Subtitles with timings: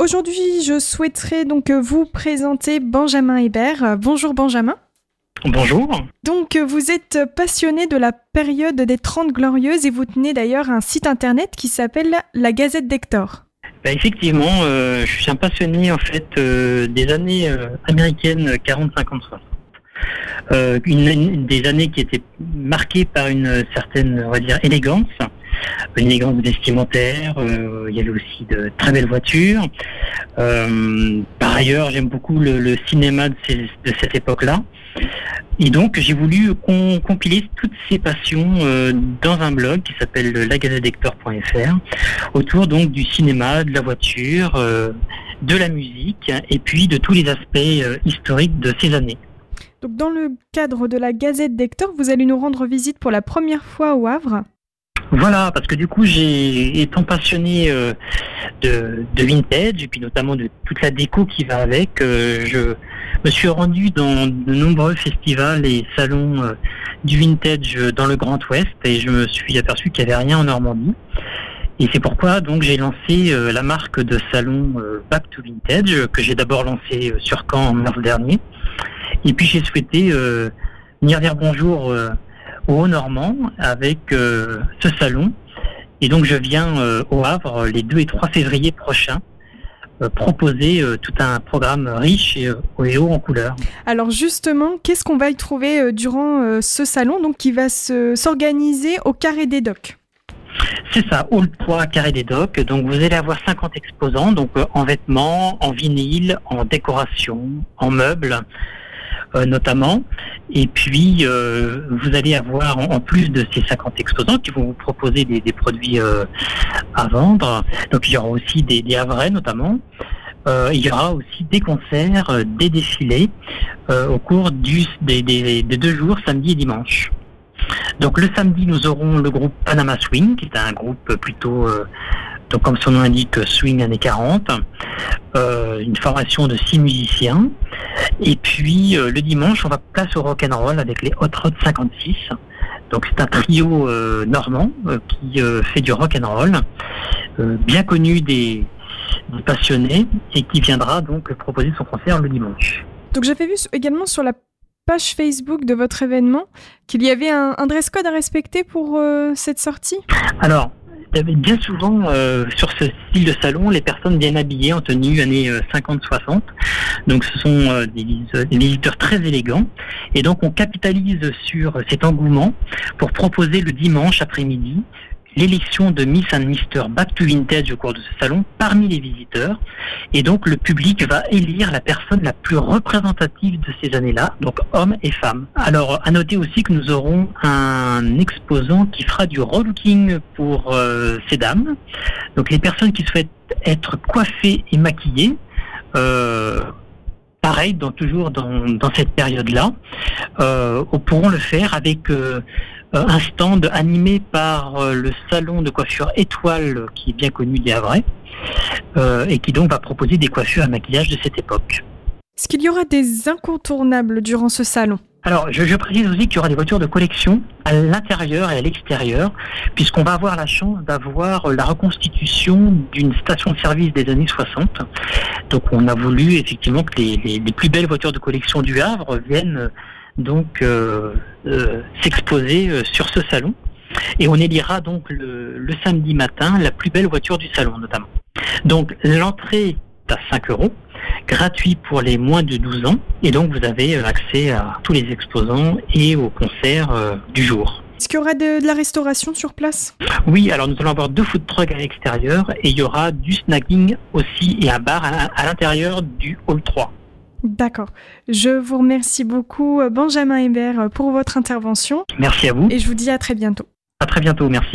[0.00, 3.96] aujourd'hui, je souhaiterais donc vous présenter Benjamin Hébert.
[3.98, 4.76] Bonjour Benjamin.
[5.44, 6.02] Bonjour.
[6.24, 10.80] Donc, vous êtes passionné de la période des Trente Glorieuses et vous tenez d'ailleurs un
[10.80, 13.44] site internet qui s'appelle la Gazette d'Hector.
[13.84, 18.92] Bah, effectivement, euh, je suis un passionné en fait euh, des années euh, américaines 40,
[18.96, 19.40] 50, 60.
[20.86, 22.22] Une, des années qui étaient
[22.54, 25.06] marquées par une certaine, on va dire, élégance,
[25.96, 27.34] une élégance vestimentaire.
[27.88, 29.66] il y avait aussi de très belles voitures.
[30.36, 33.36] par ailleurs, j'aime beaucoup le, cinéma de
[34.00, 34.62] cette époque-là.
[35.62, 41.76] Et donc, j'ai voulu compiler toutes ces passions euh, dans un blog qui s'appelle lagazetedector.fr
[42.32, 44.92] autour donc du cinéma, de la voiture, euh,
[45.42, 49.18] de la musique et puis de tous les aspects euh, historiques de ces années.
[49.82, 53.20] Donc, dans le cadre de la Gazette d'Hector, vous allez nous rendre visite pour la
[53.20, 54.44] première fois au Havre.
[55.12, 57.68] Voilà, parce que du coup, j'ai étant passionné
[58.62, 62.76] de, de, vintage et puis notamment de toute la déco qui va avec, je
[63.24, 66.52] me suis rendu dans de nombreux festivals et salons euh,
[67.04, 70.38] du vintage dans le Grand Ouest et je me suis aperçu qu'il n'y avait rien
[70.38, 70.94] en Normandie.
[71.78, 76.06] Et c'est pourquoi donc j'ai lancé euh, la marque de salon euh, Back to Vintage
[76.08, 78.38] que j'ai d'abord lancé sur Caen en mars dernier.
[79.24, 80.12] Et puis j'ai souhaité
[81.02, 81.92] venir dire bonjour
[82.68, 85.32] aux Haut-Normands avec ce salon.
[86.00, 89.20] Et donc je viens au Havre les 2 et 3 février prochains
[90.02, 93.54] euh, proposer euh, tout un programme riche et, euh, haut en couleurs.
[93.84, 99.12] Alors justement, qu'est-ce qu'on va y trouver durant ce salon donc qui va s'organiser au
[99.12, 99.98] Carré des Docks?
[100.92, 102.60] C'est ça, Hall 3, Carré des Docks.
[102.60, 107.38] Donc vous allez avoir 50 exposants, donc en vêtements, en vinyle, en décoration,
[107.76, 108.40] en meubles, euh,
[109.46, 110.02] notamment.
[110.52, 114.72] Et puis, euh, vous allez avoir, en, plus de ces 50 exposants qui vont vous
[114.72, 116.24] proposer des, produits euh,
[116.94, 119.78] à vendre, donc il y aura aussi des, des notamment.
[120.72, 123.30] il y aura aussi des concerts, des défilés
[123.88, 127.10] au cours des, deux jours, samedi et dimanche.
[128.00, 131.66] Donc le samedi, nous aurons le groupe Panama Swing, qui est un groupe plutôt
[132.50, 134.50] donc comme son nom indique, swing années 40,
[135.36, 137.48] euh, une formation de six musiciens.
[138.20, 141.28] Et puis euh, le dimanche, on va place au rock and roll avec les Hot
[141.40, 142.16] Rod 56.
[142.90, 144.70] Donc c'est un trio euh, normand
[145.08, 145.40] qui
[145.72, 146.52] fait du rock and roll,
[147.38, 148.66] bien connu des,
[149.46, 152.84] passionnés et qui viendra donc proposer son concert le dimanche.
[153.14, 154.32] Donc j'avais vu également sur la
[154.86, 156.46] page Facebook de votre événement
[156.88, 159.00] qu'il y avait un, dress code à respecter pour
[159.36, 159.98] cette sortie?
[160.40, 160.72] Alors,
[161.12, 165.50] bien souvent euh, sur ce style de salon, les personnes bien habillées en tenue années
[165.74, 166.00] 50-60.
[166.28, 166.40] Euh,
[167.06, 169.66] donc ce sont euh, des, des, visiteurs très élégants.
[170.14, 172.54] Et donc on capitalise sur cet engouement
[172.98, 174.82] pour proposer le dimanche après-midi
[175.36, 179.00] l'élection de Miss and Mister Back to Vintage au cours de ce salon parmi les
[179.00, 179.60] visiteurs.
[180.12, 184.58] Et donc le public va élire la personne la plus représentative de ces années-là, donc
[184.72, 185.46] hommes et femmes.
[185.54, 191.18] Alors à noter aussi que nous aurons un exposant qui fera du rolling pour euh,
[191.28, 191.76] ces dames.
[192.36, 193.28] Donc les personnes qui souhaitent
[193.64, 195.36] être coiffées et maquillées.
[195.96, 196.60] Euh,
[197.40, 199.72] pareil, dans, toujours dans, cette période-là,
[200.40, 202.10] euh, pourront le faire avec
[202.92, 207.72] un stand animé par euh, le salon de coiffure Étoile, qui est bien connu des
[207.72, 208.04] Havrais,
[208.96, 211.84] euh, et qui donc va proposer des coiffures à maquillage de cette époque.
[212.36, 214.98] Est-ce qu'il y aura des incontournables durant ce salon?
[215.22, 218.62] Alors, je, précise aussi qu'il y aura des voitures de collection à l'intérieur et à
[218.62, 219.30] l'extérieur,
[219.74, 224.78] puisqu'on va avoir la chance d'avoir la reconstitution d'une station-service des années 60.
[225.50, 229.18] Donc, on a voulu effectivement que les, les plus belles voitures de collection du Havre
[229.28, 229.70] viennent
[230.20, 231.14] donc euh,
[231.46, 233.54] euh, s'exposer euh, sur ce salon.
[234.18, 238.08] Et on élira donc le, samedi matin la plus belle voiture du salon notamment.
[238.64, 239.70] Donc l'entrée
[240.08, 240.72] est à 5 euros,
[241.26, 245.10] gratuit pour les moins de 12 ans, et donc vous avez accès à tous les
[245.10, 247.82] exposants et aux concerts du jour.
[247.98, 249.94] Est-ce qu'il y aura de, la restauration sur place?
[250.26, 253.32] Oui, alors nous allons avoir deux food trucks à l'extérieur et il y aura du
[253.32, 256.92] snacking aussi et un bar à l'intérieur du hall 3.
[257.42, 257.88] D'accord.
[258.28, 262.04] Je vous remercie beaucoup, euh, Benjamin Hébert, euh, pour votre intervention.
[262.18, 262.68] Merci à vous.
[262.70, 263.66] Et je vous dis à très bientôt.
[264.00, 264.68] À très bientôt, merci.